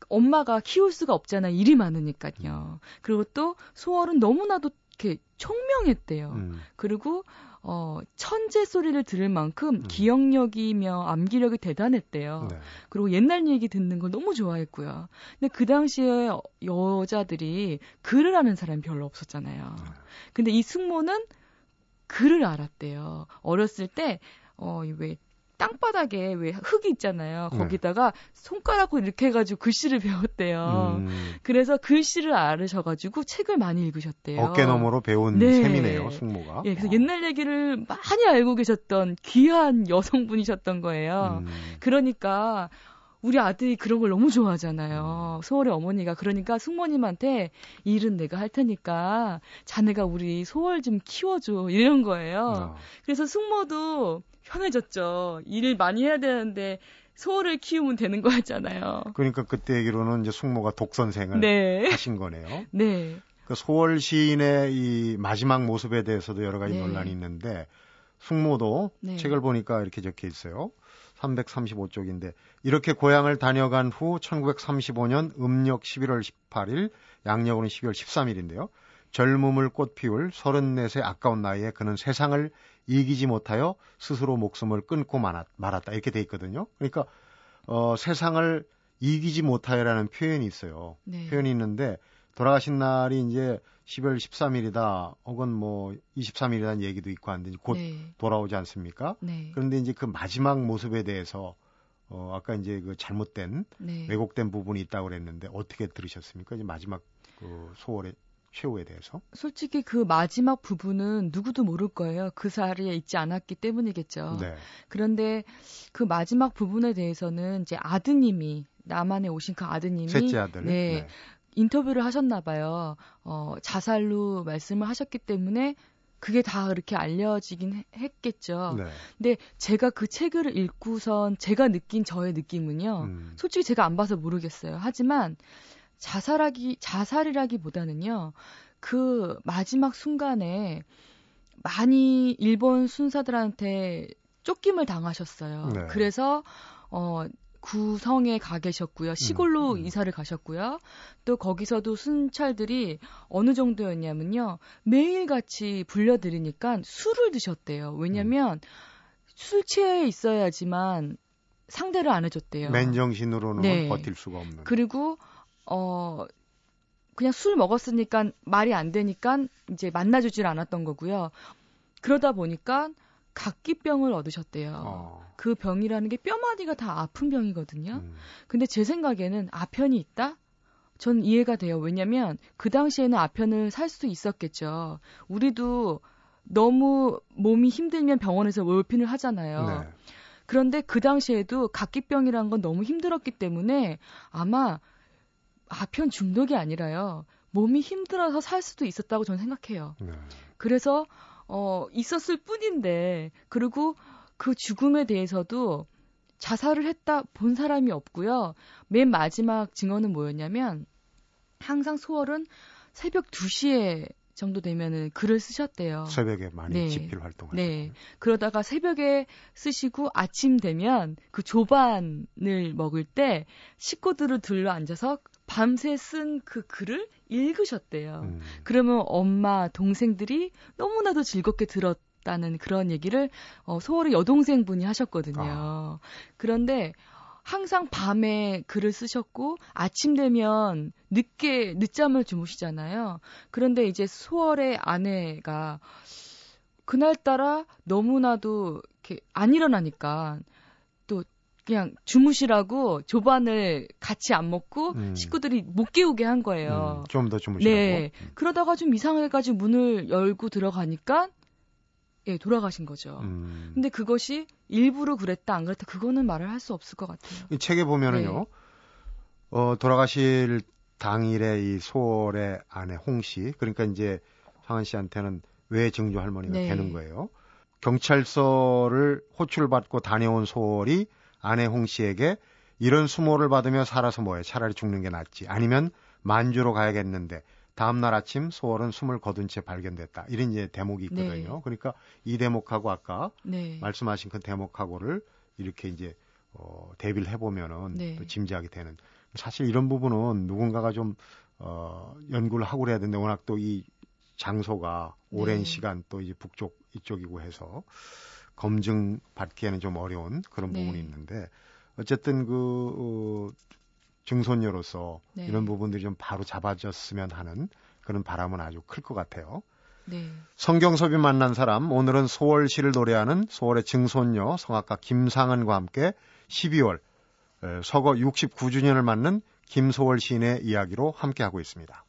엄마가 0.08 0.62
키울 0.62 0.94
수가 0.94 1.14
없잖아. 1.14 1.50
일이 1.50 1.76
많으니까요. 1.76 2.80
그리고 3.02 3.26
또 3.26 3.58
소월은 3.74 4.20
너무나도 4.20 4.70
이렇게 4.98 5.22
총명했대요. 5.36 6.30
음. 6.30 6.62
그리고 6.78 7.26
어 7.68 8.00
천재 8.16 8.64
소리를 8.64 9.04
들을 9.04 9.28
만큼 9.28 9.70
음. 9.78 9.84
기억력이며 9.88 11.02
암기력이 11.08 11.58
대단했대요. 11.58 12.48
네. 12.52 12.60
그리고 12.90 13.10
옛날 13.12 13.48
얘기 13.48 13.68
듣는 13.68 13.98
걸 13.98 14.12
너무 14.12 14.36
좋아했고요. 14.36 15.08
근데 15.40 15.52
그 15.52 15.66
당시에 15.66 16.28
여- 16.28 16.42
여자들이 16.64 17.80
글을 18.04 18.36
아는 18.36 18.56
사람이 18.56 18.82
별로 18.84 19.06
없었잖아요. 19.06 19.76
근데 20.34 20.52
이 20.52 20.62
승모는 20.62 21.26
글을 22.08 22.46
알았대요. 22.46 23.26
어렸을 23.42 23.88
때, 23.88 24.20
어, 24.58 24.84
왜, 25.00 25.18
땅바닥에 25.58 26.34
왜 26.34 26.52
흙이 26.52 26.90
있잖아요. 26.92 27.50
네. 27.52 27.58
거기다가 27.58 28.14
손가락으로 28.34 29.04
이렇게 29.04 29.28
해가지고 29.28 29.60
글씨를 29.60 30.00
배웠대요. 30.38 30.98
음. 31.00 31.36
그래서 31.44 31.78
글씨를 31.78 32.34
알으셔가지고 32.34 33.24
책을 33.24 33.58
많이 33.58 33.86
읽으셨대요. 33.88 34.42
어깨 34.42 34.66
너머로 34.66 35.02
배운 35.02 35.40
네. 35.40 35.54
셈이네요, 35.62 36.10
숙모가. 36.12 36.64
예, 36.66 36.74
그래서 36.76 36.88
어. 36.88 36.92
옛날 36.92 37.24
얘기를 37.24 37.78
많이 37.88 38.26
알고 38.28 38.56
계셨던 38.56 39.18
귀한 39.24 39.90
여성분이셨던 39.90 40.82
거예요. 40.82 41.44
음. 41.46 41.48
그러니까 41.80 42.70
우리 43.22 43.40
아들이 43.40 43.76
그런 43.76 44.00
걸 44.00 44.12
너무 44.12 44.30
좋아하잖아요. 44.30 45.42
소월의 45.44 45.74
어머니가 45.74 46.14
그러니까 46.14 46.60
숙모님한테 46.60 47.50
일은 47.84 48.18
내가 48.18 48.38
할 48.38 48.50
테니까 48.50 49.42
자네가 49.66 50.06
우리 50.06 50.46
소월 50.46 50.84
좀 50.84 51.00
키워줘 51.04 51.70
이런 51.72 52.04
거예요. 52.04 52.74
어. 52.74 52.76
그래서 53.04 53.26
숙모도 53.26 54.22
편해졌죠. 54.46 55.42
일을 55.46 55.76
많이 55.76 56.04
해야 56.04 56.18
되는데 56.18 56.80
소월을 57.16 57.58
키우면 57.58 57.96
되는 57.96 58.22
거였잖아요. 58.22 59.04
그러니까 59.14 59.44
그때 59.44 59.78
얘기로는 59.78 60.22
이제 60.22 60.32
숙모가 60.32 60.72
독선생을 60.72 61.40
네, 61.40 61.90
하신 61.90 62.18
거네요. 62.18 62.66
네, 62.72 63.18
그 63.46 63.56
소월 63.56 64.00
시인의 64.00 64.74
이 64.74 65.18
마지막 65.18 65.64
모습에 65.64 66.04
대해서도 66.04 66.44
여러 66.44 66.60
가지 66.60 66.74
네. 66.74 66.82
논란이 66.82 67.12
있는데 67.12 67.68
숙모도 68.20 68.92
네. 69.02 69.18
책을 69.18 69.42
보니까 69.42 69.82
이렇게 69.82 70.02
적혀 70.02 70.28
있어요. 70.28 70.72
335쪽인데 71.20 72.34
이렇게 72.64 72.92
고향을 72.92 73.38
다녀간 73.38 73.90
후 73.90 74.20
1935년 74.20 75.40
음력 75.40 75.82
11월 75.82 76.22
18일 76.22 76.92
양력으로는 77.26 77.70
12월 77.70 77.92
13일인데요. 77.92 78.70
젊음을 79.12 79.70
꽃피울 79.70 80.30
34세 80.32 81.02
아까운 81.02 81.42
나이에 81.42 81.72
그는 81.72 81.96
세상을 81.96 82.52
이기지 82.88 83.28
못하여 83.28 83.76
스스로 84.00 84.38
목숨을 84.38 84.82
끊고 84.82 85.18
말았- 85.20 85.46
말았다. 85.56 85.92
이렇게 85.94 86.12
돼 86.12 86.20
있거든요. 86.22 86.68
그러니까 86.78 87.06
어, 87.68 87.96
세상을 87.96 88.66
이기지 89.00 89.42
못하여라는 89.42 90.08
표현이 90.10 90.46
있어요. 90.46 90.98
네, 91.04 91.28
표현이 91.30 91.50
있는데 91.52 91.98
돌아가신 92.36 92.78
날이 92.80 93.22
이제 93.28 93.60
12월 93.86 94.18
13일이다 94.18 95.16
혹은 95.26 95.50
뭐 95.52 95.94
23일이라는 96.18 96.82
얘기도 96.82 97.10
있고 97.10 97.32
한데 97.32 97.52
곧 97.62 97.76
네, 97.78 98.14
돌아오지 98.18 98.56
않습니까? 98.56 99.16
네, 99.20 99.52
그런데 99.54 99.78
이제 99.78 99.94
그 99.94 100.06
마지막 100.06 100.62
모습에 100.64 101.04
대해서 101.04 101.56
어 102.08 102.34
아까 102.36 102.54
이제 102.56 102.80
그 102.82 102.96
잘못된 102.96 103.66
네. 103.80 104.06
왜곡된 104.10 104.52
부분이 104.52 104.80
있다고 104.82 105.10
그랬는데 105.10 105.50
어떻게 105.54 105.88
들으셨습니까? 105.88 106.56
이제 106.56 106.64
마지막 106.64 107.02
그 107.40 107.72
소월의 107.78 108.14
최후에 108.56 108.86
대해서. 108.86 109.22
솔직히 109.34 109.82
그 109.82 109.98
마지막 109.98 110.62
부분은 110.62 111.30
누구도 111.34 111.64
모를 111.64 111.88
거예요. 111.90 112.30
그 112.36 112.50
자리에 112.50 112.94
있지 112.96 113.18
않았기 113.18 113.56
때문이겠죠. 113.56 114.38
네. 114.40 114.56
그런데 114.88 115.44
그 115.92 116.04
마지막 116.04 116.54
부분에 116.54 116.94
대해서는 116.94 117.64
이제 117.64 117.78
아드님이 117.80 118.66
남한에 118.86 119.28
오신 119.28 119.56
그 119.56 119.66
아드님이 119.66 120.08
셋째 120.10 120.38
아들. 120.38 120.66
네, 120.66 121.08
인터뷰를 121.56 122.04
하셨나 122.06 122.40
봐요. 122.42 122.96
어, 123.24 123.56
자살로 123.62 124.44
말씀을 124.46 124.88
하셨기 124.88 125.20
때문에 125.20 125.76
그게 126.20 126.42
다 126.42 126.68
그렇게 126.70 126.96
알려지긴 126.96 127.74
해- 127.76 127.84
했겠죠. 127.98 128.76
네. 128.78 128.86
근데 129.18 129.38
제가 129.58 129.90
그 129.90 130.08
책을 130.08 130.58
읽고선 130.58 131.38
제가 131.38 131.68
느낀 131.68 132.04
저의 132.04 132.34
느낌은요. 132.34 133.02
음. 133.04 133.34
솔직히 133.36 133.64
제가 133.66 133.86
안 133.86 133.96
봐서 133.96 134.16
모르겠어요. 134.16 134.78
하지만 134.80 135.36
자살하기 135.98 136.78
자살이라기보다는요. 136.80 138.34
그 138.80 139.40
마지막 139.44 139.96
순간에 139.96 140.84
많이 141.64 142.32
일본 142.32 142.88
순사들한테 142.88 144.08
쫓김을 144.44 144.86
당하셨어요. 144.86 145.70
네. 145.74 145.88
그래서 145.90 146.44
어 146.92 147.26
구성에 147.62 148.38
가 148.38 148.60
계셨고요. 148.60 149.16
시골로 149.16 149.72
음, 149.72 149.78
음. 149.78 149.86
이사를 149.88 150.10
가셨고요. 150.12 150.80
또 151.26 151.36
거기서도 151.36 151.96
순찰들이 151.96 153.00
어느 153.28 153.56
정도였냐면요. 153.56 154.60
매일같이 154.84 155.84
불려드리니까 155.88 156.82
술을 156.84 157.32
드셨대요. 157.32 157.96
왜냐면 157.96 158.54
음. 158.54 158.60
술 159.34 159.64
취해 159.64 160.08
있어야지만 160.08 161.18
상대를 161.68 162.12
안 162.12 162.26
해줬대요. 162.26 162.70
맨정신으로는 162.70 163.62
네. 163.64 163.90
버틸 163.90 164.14
수가 164.16 164.38
없는. 164.38 164.64
그리고 164.64 165.18
어 165.66 166.26
그냥 167.16 167.32
술 167.32 167.56
먹었으니까 167.56 168.32
말이 168.42 168.74
안 168.74 168.92
되니까 168.92 169.40
이제 169.72 169.90
만나주질 169.90 170.46
않았던 170.46 170.84
거고요. 170.84 171.32
그러다 172.02 172.34
보니까 172.34 172.90
각기병을 173.34 174.14
얻으셨대요. 174.14 174.84
어. 174.86 175.34
그 175.36 175.56
병이라는 175.56 176.10
게 176.10 176.18
뼈마디가 176.18 176.74
다 176.76 177.00
아픈 177.02 177.30
병이거든요. 177.30 178.02
음. 178.04 178.16
근데 178.48 178.66
제 178.66 178.84
생각에는 178.84 179.50
아편이 179.52 179.98
있다? 179.98 180.38
전 180.98 181.24
이해가 181.24 181.58
돼요. 181.58 181.78
왜냐면 181.78 182.38
그 182.58 182.70
당시에는 182.70 183.18
아편을 183.18 183.72
살 183.72 183.90
수 183.90 184.08
있었겠죠. 184.08 185.00
우리도 185.28 186.00
너무 186.44 187.20
몸이 187.30 187.70
힘들면 187.70 188.20
병원에서 188.20 188.64
월핀을 188.64 189.06
하잖아요. 189.08 189.68
네. 189.68 189.90
그런데 190.46 190.82
그 190.82 191.00
당시에도 191.02 191.68
각기병이란 191.68 192.50
건 192.50 192.62
너무 192.62 192.84
힘들었기 192.84 193.32
때문에 193.32 193.98
아마 194.30 194.80
아편 195.70 196.10
중독이 196.10 196.56
아니라요. 196.56 197.26
몸이 197.52 197.82
힘들어서 197.82 198.42
살 198.42 198.62
수도 198.62 198.86
있었다고 198.86 199.24
저는 199.24 199.40
생각해요. 199.40 199.96
네. 200.00 200.12
그래서 200.58 201.06
어, 201.48 201.88
있었을 201.92 202.38
뿐인데, 202.38 203.32
그리고 203.50 203.96
그 204.38 204.56
죽음에 204.56 205.06
대해서도 205.06 205.86
자살을 206.38 206.86
했다 206.86 207.24
본 207.34 207.56
사람이 207.56 207.92
없고요. 207.92 208.56
맨 208.88 209.10
마지막 209.10 209.74
증언은 209.76 210.12
뭐였냐면, 210.12 210.86
항상 211.60 211.98
소월은 211.98 212.46
새벽 212.94 213.28
2시에 213.28 214.10
정도 214.34 214.60
되면은 214.60 215.12
글을 215.12 215.40
쓰셨대요. 215.40 216.06
새벽에 216.06 216.50
많이 216.52 216.74
네. 216.74 216.90
집필 216.90 217.24
활동을. 217.24 217.56
네. 217.56 217.92
그러다가 218.20 218.62
새벽에 218.64 219.28
쓰시고 219.54 220.10
아침 220.14 220.58
되면 220.58 221.16
그 221.32 221.42
조반을 221.42 222.74
먹을 222.76 223.06
때 223.06 223.46
식구들을 223.78 224.40
들러 224.40 224.72
앉아서 224.72 225.20
밤새 225.48 225.96
쓴 225.98 226.42
그 226.44 226.62
글을 226.68 227.08
읽으셨대요. 227.30 228.22
음. 228.24 228.42
그러면 228.64 229.04
엄마, 229.06 229.68
동생들이 229.68 230.52
너무나도 230.78 231.24
즐겁게 231.24 231.66
들었 231.66 232.00
다는 232.26 232.58
그런 232.58 232.90
얘기를 232.90 233.30
어, 233.66 233.80
소월의 233.80 234.12
여동생분이 234.12 234.84
하셨거든요. 234.84 235.38
아. 235.40 236.00
그런데 236.38 236.92
항상 237.44 237.88
밤에 237.88 238.64
글을 238.66 238.92
쓰셨고 238.92 239.58
아침 239.74 240.16
되면 240.16 240.92
늦게 241.12 241.76
늦잠을 241.78 242.24
주무시잖아요. 242.24 243.20
그런데 243.52 243.86
이제 243.86 244.08
소월의 244.08 244.80
아내가 244.82 245.80
그날따라 246.86 247.66
너무나도 247.84 248.82
이렇게 249.04 249.22
안 249.34 249.54
일어나니까 249.54 250.40
또 250.40 250.55
그냥 251.66 251.96
주무시라고 252.06 253.02
조반을 253.04 253.88
같이 254.00 254.34
안 254.34 254.50
먹고 254.50 254.92
음. 254.94 255.16
식구들이 255.16 255.64
못 255.64 255.92
깨우게 255.92 256.24
한 256.24 256.44
거예요. 256.44 257.00
음, 257.00 257.04
좀더 257.10 257.40
주무시라고. 257.40 257.76
네. 257.76 258.12
음. 258.22 258.32
그러다가 258.36 258.76
좀 258.76 258.94
이상해가지고 258.94 259.58
문을 259.58 260.10
열고 260.10 260.50
들어가니까 260.50 261.30
예, 262.28 262.38
돌아가신 262.38 262.86
거죠. 262.86 263.20
음. 263.24 263.72
근데 263.74 263.90
그것이 263.90 264.48
일부러 264.68 265.16
그랬다 265.16 265.56
안 265.56 265.66
그랬다 265.66 265.86
그거는 265.86 266.26
말을 266.26 266.50
할 266.50 266.60
수 266.60 266.74
없을 266.74 266.96
것 266.96 267.08
같아요. 267.08 267.48
이 267.52 267.58
책에 267.58 267.84
보면은요. 267.84 268.40
네. 268.40 268.46
어, 269.52 269.76
돌아가실 269.80 270.62
당일에 270.98 271.62
이 271.62 271.80
소월의 271.80 272.60
아내 272.70 272.96
홍 272.96 273.22
씨, 273.22 273.54
그러니까 273.58 273.84
이제 273.84 274.20
상한 274.66 274.84
씨한테는 274.84 275.42
외증조 275.70 276.20
할머니가 276.20 276.54
네. 276.54 276.68
되는 276.70 276.94
거예요. 276.94 277.30
경찰서를 277.82 279.22
호출받고 279.38 280.00
다녀온 280.00 280.46
소월이 280.46 281.08
아내 281.46 281.66
홍 281.66 281.86
씨에게 281.86 282.38
이런 282.80 283.08
수모를 283.08 283.50
받으며 283.50 283.86
살아서 283.86 284.22
뭐해 284.22 284.44
차라리 284.44 284.74
죽는 284.74 285.02
게 285.02 285.10
낫지 285.10 285.48
아니면 285.48 285.92
만주로 286.22 286.74
가야겠는데 286.74 287.44
다음날 287.76 288.14
아침 288.14 288.52
소월은 288.52 288.92
숨을 288.92 289.20
거둔 289.20 289.48
채 289.48 289.62
발견됐다. 289.62 290.26
이런 290.30 290.52
이제 290.52 290.68
대목이 290.68 291.06
있거든요. 291.06 291.56
네. 291.56 291.62
그러니까 291.64 291.94
이 292.24 292.38
대목하고 292.38 292.90
아까 292.90 293.32
네. 293.44 293.80
말씀하신 293.82 294.30
그 294.30 294.40
대목하고를 294.40 295.22
이렇게 295.58 295.90
이제 295.90 296.16
어, 296.54 296.92
대비를 296.98 297.28
해보면은 297.30 297.96
네. 297.96 298.16
또 298.16 298.26
짐작이 298.26 298.70
되는. 298.70 298.96
사실 299.36 299.68
이런 299.68 299.90
부분은 299.90 300.48
누군가가 300.48 300.94
좀 300.94 301.16
어, 301.60 302.16
연구를 302.32 302.66
하고 302.66 302.84
그래야 302.84 302.98
되는데 302.98 303.18
워낙 303.18 303.46
또 303.46 303.58
이 303.58 303.84
장소가 304.38 305.16
오랜 305.32 305.60
네. 305.60 305.64
시간 305.64 306.04
또 306.10 306.22
이제 306.22 306.34
북쪽 306.34 306.78
이쪽이고 306.94 307.42
해서 307.42 307.84
검증 308.56 309.20
받기에는 309.36 309.80
좀 309.80 309.98
어려운 309.98 310.42
그런 310.50 310.72
네. 310.72 310.80
부분이 310.80 311.00
있는데 311.00 311.50
어쨌든 311.98 312.46
그 312.46 312.94
어, 312.98 313.76
증손녀로서 314.26 315.20
네. 315.34 315.46
이런 315.46 315.66
부분들이 315.66 316.02
좀 316.02 316.16
바로 316.18 316.44
잡아졌으면 316.44 317.32
하는 317.32 317.70
그런 318.02 318.24
바람은 318.24 318.60
아주 318.60 318.82
클 318.86 319.04
것 319.04 319.14
같아요. 319.14 319.62
네. 320.06 320.30
성경섭이 320.56 321.18
만난 321.18 321.54
사람 321.54 321.92
오늘은 321.92 322.28
소월시를 322.28 322.92
노래하는 322.92 323.46
소월의 323.50 323.84
증손녀 323.84 324.56
성악가 324.58 324.98
김상은과 324.98 325.74
함께 325.74 326.14
12월 326.48 327.00
서거 327.84 328.12
69주년을 328.12 329.04
맞는 329.04 329.42
김소월 329.66 330.20
시인의 330.20 330.64
이야기로 330.64 331.12
함께하고 331.12 331.60
있습니다. 331.60 332.06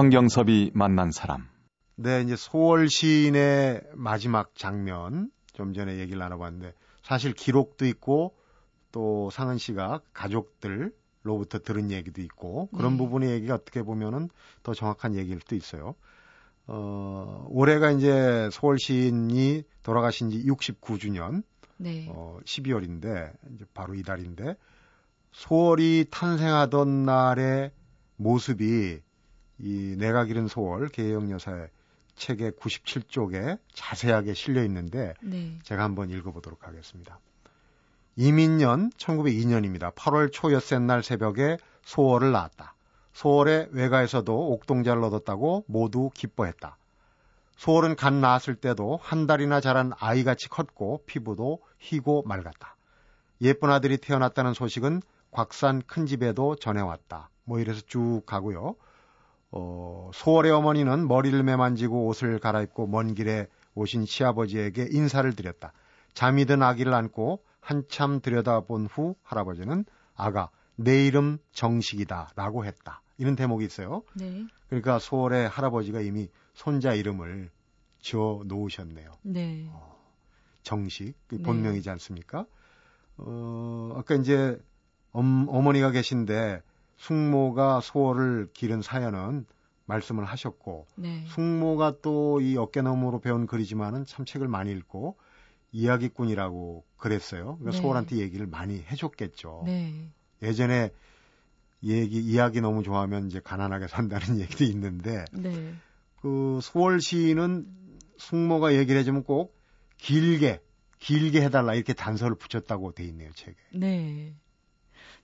성경섭이 0.00 0.70
만난 0.72 1.10
사람 1.10 1.46
네, 1.96 2.22
이제 2.22 2.34
소월 2.34 2.88
시인의 2.88 3.82
마지막 3.92 4.54
장면 4.54 5.30
좀 5.52 5.74
전에 5.74 5.98
얘기를 5.98 6.18
나눠봤는데 6.18 6.72
사실 7.02 7.34
기록도 7.34 7.84
있고 7.84 8.34
또 8.92 9.28
상은 9.28 9.58
씨가 9.58 10.00
가족들로부터 10.14 11.58
들은 11.58 11.90
얘기도 11.90 12.22
있고 12.22 12.70
그런 12.74 12.92
네. 12.92 12.96
부분의 12.96 13.30
얘기가 13.32 13.56
어떻게 13.56 13.82
보면은 13.82 14.30
더 14.62 14.72
정확한 14.72 15.16
얘기일 15.16 15.40
수도 15.40 15.54
있어요. 15.54 15.94
어, 16.66 17.46
올해가 17.50 17.90
이제 17.90 18.48
소월 18.52 18.78
시인이 18.78 19.64
돌아가신 19.82 20.30
지 20.30 20.42
69주년. 20.46 21.42
네. 21.76 22.06
어, 22.08 22.38
12월인데 22.46 23.34
이제 23.54 23.66
바로 23.74 23.94
이달인데 23.94 24.56
소월이 25.32 26.06
탄생하던 26.10 27.04
날의 27.04 27.72
모습이 28.16 29.02
이 29.62 29.96
내가 29.98 30.24
기른 30.24 30.48
소월 30.48 30.88
개영 30.88 31.30
여사의 31.30 31.68
책의 32.16 32.52
97쪽에 32.52 33.58
자세하게 33.72 34.34
실려 34.34 34.62
있는데 34.64 35.14
네. 35.22 35.58
제가 35.62 35.82
한번 35.82 36.10
읽어보도록 36.10 36.66
하겠습니다. 36.66 37.18
이민년 38.16 38.90
1902년입니다. 38.90 39.94
8월 39.94 40.30
초여센 40.32 40.86
날 40.86 41.02
새벽에 41.02 41.56
소월을 41.82 42.32
낳았다. 42.32 42.74
소월의 43.12 43.68
외가에서도 43.72 44.52
옥동자를 44.52 45.02
얻었다고 45.04 45.64
모두 45.66 46.10
기뻐했다. 46.14 46.76
소월은 47.56 47.96
갓 47.96 48.12
낳았을 48.14 48.56
때도 48.56 48.98
한 49.02 49.26
달이나 49.26 49.60
자란 49.60 49.92
아이같이 49.98 50.48
컸고 50.48 51.02
피부도 51.06 51.60
희고 51.78 52.22
맑았다. 52.26 52.76
예쁜 53.42 53.70
아들이 53.70 53.98
태어났다는 53.98 54.54
소식은 54.54 55.02
곽산 55.30 55.82
큰 55.86 56.06
집에도 56.06 56.56
전해왔다. 56.56 57.30
뭐 57.44 57.58
이래서 57.58 57.80
쭉 57.86 58.22
가고요. 58.26 58.76
어, 59.52 60.10
소월의 60.14 60.52
어머니는 60.52 61.08
머리를 61.08 61.42
매만지고 61.42 62.06
옷을 62.06 62.38
갈아입고 62.38 62.86
먼 62.86 63.14
길에 63.14 63.46
오신 63.74 64.06
시아버지에게 64.06 64.88
인사를 64.90 65.34
드렸다. 65.34 65.72
잠이 66.14 66.44
든 66.44 66.62
아기를 66.62 66.92
안고 66.92 67.42
한참 67.60 68.20
들여다본 68.20 68.86
후 68.86 69.14
할아버지는 69.22 69.84
아가 70.14 70.50
내 70.76 71.04
이름 71.06 71.38
정식이다 71.52 72.32
라고 72.36 72.64
했다. 72.64 73.02
이런 73.18 73.36
대목이 73.36 73.64
있어요. 73.64 74.02
네. 74.14 74.46
그러니까 74.68 74.98
소월의 74.98 75.48
할아버지가 75.48 76.00
이미 76.00 76.28
손자 76.54 76.94
이름을 76.94 77.50
지어 78.00 78.42
놓으셨네요. 78.46 79.12
네. 79.22 79.68
어, 79.70 79.98
정식, 80.62 81.14
그 81.26 81.36
네. 81.36 81.42
본명이지 81.42 81.90
않습니까? 81.90 82.46
어, 83.18 83.92
아까 83.96 84.14
이제 84.14 84.58
엄, 85.12 85.46
어머니가 85.48 85.90
계신데 85.90 86.62
숙모가 87.00 87.80
소월을 87.80 88.50
기른 88.52 88.82
사연은 88.82 89.46
말씀을 89.86 90.24
하셨고 90.24 90.86
네. 90.96 91.24
숙모가 91.28 91.96
또 92.02 92.38
이 92.40 92.56
어깨너머로 92.56 93.20
배운 93.20 93.46
글이지만은 93.46 94.04
참 94.06 94.24
책을 94.24 94.48
많이 94.48 94.70
읽고 94.72 95.16
이야기꾼이라고 95.72 96.84
그랬어요. 96.96 97.56
그러니까 97.56 97.70
네. 97.70 97.76
소월한테 97.78 98.16
얘기를 98.16 98.46
많이 98.46 98.82
해줬겠죠. 98.82 99.62
네. 99.66 100.10
예전에 100.42 100.90
얘기 101.82 102.20
이야기 102.20 102.60
너무 102.60 102.82
좋아하면 102.82 103.26
이제 103.26 103.40
가난하게 103.40 103.88
산다는 103.88 104.38
얘기도 104.40 104.64
있는데 104.64 105.24
네. 105.32 105.74
그 106.20 106.60
소월 106.62 107.00
시인은 107.00 107.66
숙모가 108.18 108.74
얘기를 108.74 109.00
해주면 109.00 109.24
꼭 109.24 109.56
길게 109.96 110.60
길게 110.98 111.40
해달라 111.40 111.74
이렇게 111.74 111.94
단서를 111.94 112.36
붙였다고 112.36 112.92
돼 112.92 113.04
있네요 113.04 113.30
책에. 113.32 113.56
네. 113.72 114.34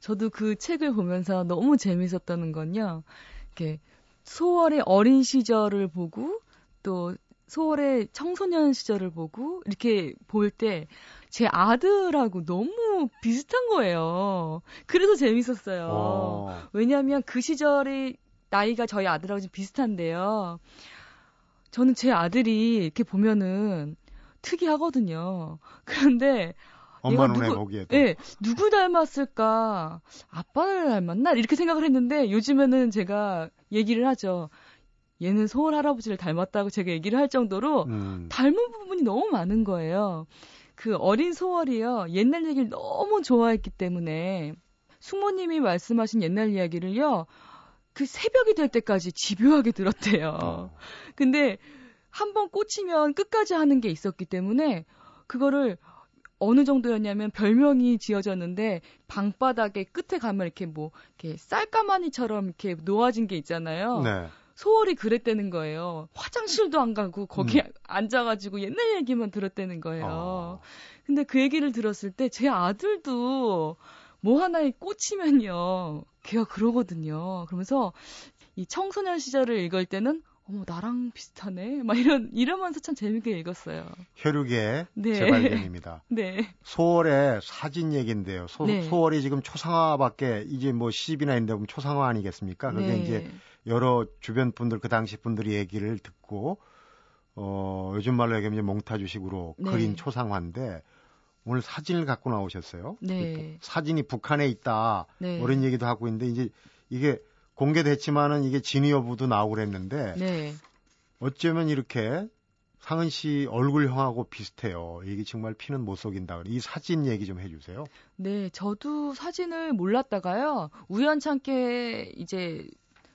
저도 0.00 0.30
그 0.30 0.56
책을 0.56 0.92
보면서 0.94 1.44
너무 1.44 1.76
재밌었다는 1.76 2.52
건요. 2.52 3.02
이렇게 3.46 3.80
소월의 4.24 4.82
어린 4.86 5.22
시절을 5.22 5.88
보고 5.88 6.40
또 6.82 7.14
소월의 7.48 8.08
청소년 8.12 8.72
시절을 8.72 9.10
보고 9.10 9.62
이렇게 9.66 10.14
볼 10.28 10.50
때 10.50 10.86
제 11.28 11.46
아들하고 11.52 12.44
너무 12.46 13.08
비슷한 13.20 13.68
거예요. 13.68 14.62
그래서 14.86 15.16
재밌었어요. 15.16 15.88
어, 15.90 16.68
왜냐하면 16.72 17.22
그 17.26 17.40
시절의 17.42 18.16
나이가 18.48 18.86
저희 18.86 19.06
아들하고 19.06 19.40
좀 19.40 19.50
비슷한데요. 19.50 20.58
저는 21.72 21.94
제 21.94 22.10
아들이 22.10 22.76
이렇게 22.76 23.04
보면은 23.04 23.96
특이하거든요. 24.40 25.58
그런데 25.84 26.54
엄마 27.06 27.26
눈에 27.26 27.48
누구- 27.48 27.60
보기에도. 27.60 27.96
예, 27.96 28.16
누구 28.42 28.70
닮았을까? 28.70 30.00
아빠를 30.28 30.88
닮았나? 30.90 31.32
이렇게 31.32 31.56
생각을 31.56 31.84
했는데 31.84 32.30
요즘에는 32.30 32.90
제가 32.90 33.50
얘기를 33.72 34.06
하죠. 34.08 34.48
얘는 35.22 35.46
소월 35.46 35.74
할아버지를 35.74 36.16
닮았다고 36.18 36.68
제가 36.70 36.90
얘기를 36.90 37.18
할 37.18 37.28
정도로 37.28 37.84
음, 37.84 38.26
닮은 38.30 38.70
부분이 38.72 39.02
너무 39.02 39.28
많은 39.30 39.64
거예요. 39.64 40.26
그 40.74 40.94
어린 40.96 41.32
소월이요. 41.32 42.06
옛날 42.10 42.44
얘기를 42.46 42.68
너무 42.68 43.22
좋아했기 43.22 43.70
때문에 43.70 44.52
숙모님이 45.00 45.60
말씀하신 45.60 46.22
옛날 46.22 46.50
이야기를요. 46.50 47.26
그 47.94 48.04
새벽이 48.04 48.54
될 48.54 48.68
때까지 48.68 49.10
집요하게 49.12 49.72
들었대요. 49.72 50.38
어, 50.42 50.70
근데 51.14 51.56
한 52.10 52.32
번 52.34 52.48
꽂히면 52.50 53.14
끝까지 53.14 53.54
하는 53.54 53.80
게 53.80 53.88
있었기 53.88 54.24
때문에 54.26 54.84
그거를 55.26 55.76
어느 56.38 56.64
정도였냐면 56.64 57.30
별명이 57.30 57.98
지어졌는데 57.98 58.82
방바닥에 59.08 59.84
끝에 59.84 60.18
가면 60.18 60.46
이렇게 60.46 60.66
뭐 60.66 60.90
이렇게 61.18 61.36
쌀가마니처럼 61.38 62.46
이렇게 62.46 62.76
놓아진 62.84 63.26
게 63.26 63.36
있잖아요. 63.36 64.00
네. 64.02 64.26
소월이 64.54 64.94
그랬다는 64.94 65.50
거예요. 65.50 66.08
화장실도 66.14 66.80
안 66.80 66.94
가고 66.94 67.26
거기 67.26 67.60
음. 67.60 67.64
앉아가지고 67.84 68.60
옛날 68.60 68.96
얘기만 68.96 69.30
들었다는 69.30 69.80
거예요. 69.80 70.06
어, 70.08 70.60
근데 71.04 71.24
그 71.24 71.40
얘기를 71.40 71.72
들었을 71.72 72.10
때 72.10 72.28
제 72.30 72.48
아들도 72.48 73.76
뭐 74.20 74.42
하나에 74.42 74.72
꽂히면요. 74.78 76.04
걔가 76.22 76.44
그러거든요. 76.44 77.44
그러면서 77.46 77.92
이 78.56 78.66
청소년 78.66 79.18
시절을 79.18 79.58
읽을 79.58 79.84
때는 79.86 80.22
어머 80.48 80.64
나랑 80.66 81.10
비슷하네. 81.12 81.82
막 81.82 81.98
이런 81.98 82.30
이러면서 82.32 82.78
참 82.78 82.94
재밌게 82.94 83.36
읽었어요. 83.38 83.84
혈육의 84.14 84.86
네. 84.94 85.14
재발견입니다. 85.14 86.04
네. 86.08 86.54
소월의 86.62 87.40
사진 87.42 87.92
얘기인데요. 87.92 88.46
소, 88.46 88.64
네. 88.66 88.82
소월이 88.82 89.22
지금 89.22 89.42
초상화밖에 89.42 90.44
이제 90.48 90.72
뭐 90.72 90.90
시집이나 90.90 91.34
있는데 91.34 91.52
보면 91.54 91.66
초상화 91.66 92.06
아니겠습니까? 92.06 92.70
그게 92.72 92.86
네. 92.86 92.98
이제 92.98 93.30
여러 93.66 94.06
주변 94.20 94.52
분들 94.52 94.78
그 94.78 94.88
당시 94.88 95.16
분들이 95.16 95.54
얘기를 95.54 95.98
듣고 95.98 96.58
어 97.34 97.92
요즘 97.96 98.14
말로 98.14 98.36
얘기하면 98.36 98.56
이제 98.56 98.62
몽타주식으로 98.62 99.56
네. 99.58 99.70
그린 99.70 99.96
초상화인데 99.96 100.82
오늘 101.44 101.60
사진을 101.60 102.04
갖고 102.06 102.30
나오셨어요. 102.30 102.98
네. 103.00 103.58
사진이 103.60 104.04
북한에 104.04 104.46
있다. 104.46 105.06
네. 105.18 105.38
뭐 105.38 105.48
이런 105.48 105.64
얘기도 105.64 105.86
하고 105.86 106.06
있는데 106.06 106.26
이제 106.26 106.48
이게 106.88 107.18
공개됐지만은 107.56 108.44
이게 108.44 108.60
진위 108.60 108.90
여부도 108.92 109.26
나오고 109.26 109.56
그랬는데 109.56 110.14
네. 110.16 110.54
어쩌면 111.18 111.68
이렇게 111.68 112.26
상은 112.78 113.10
씨 113.10 113.48
얼굴형하고 113.50 114.24
비슷해요. 114.24 115.00
이게 115.04 115.24
정말 115.24 115.54
피는 115.54 115.84
못 115.84 115.96
속인다. 115.96 116.42
이 116.46 116.60
사진 116.60 117.04
얘기 117.06 117.26
좀 117.26 117.40
해주세요. 117.40 117.84
네, 118.14 118.48
저도 118.50 119.12
사진을 119.14 119.72
몰랐다가요. 119.72 120.70
우연찮게 120.88 122.12
이제 122.16 122.68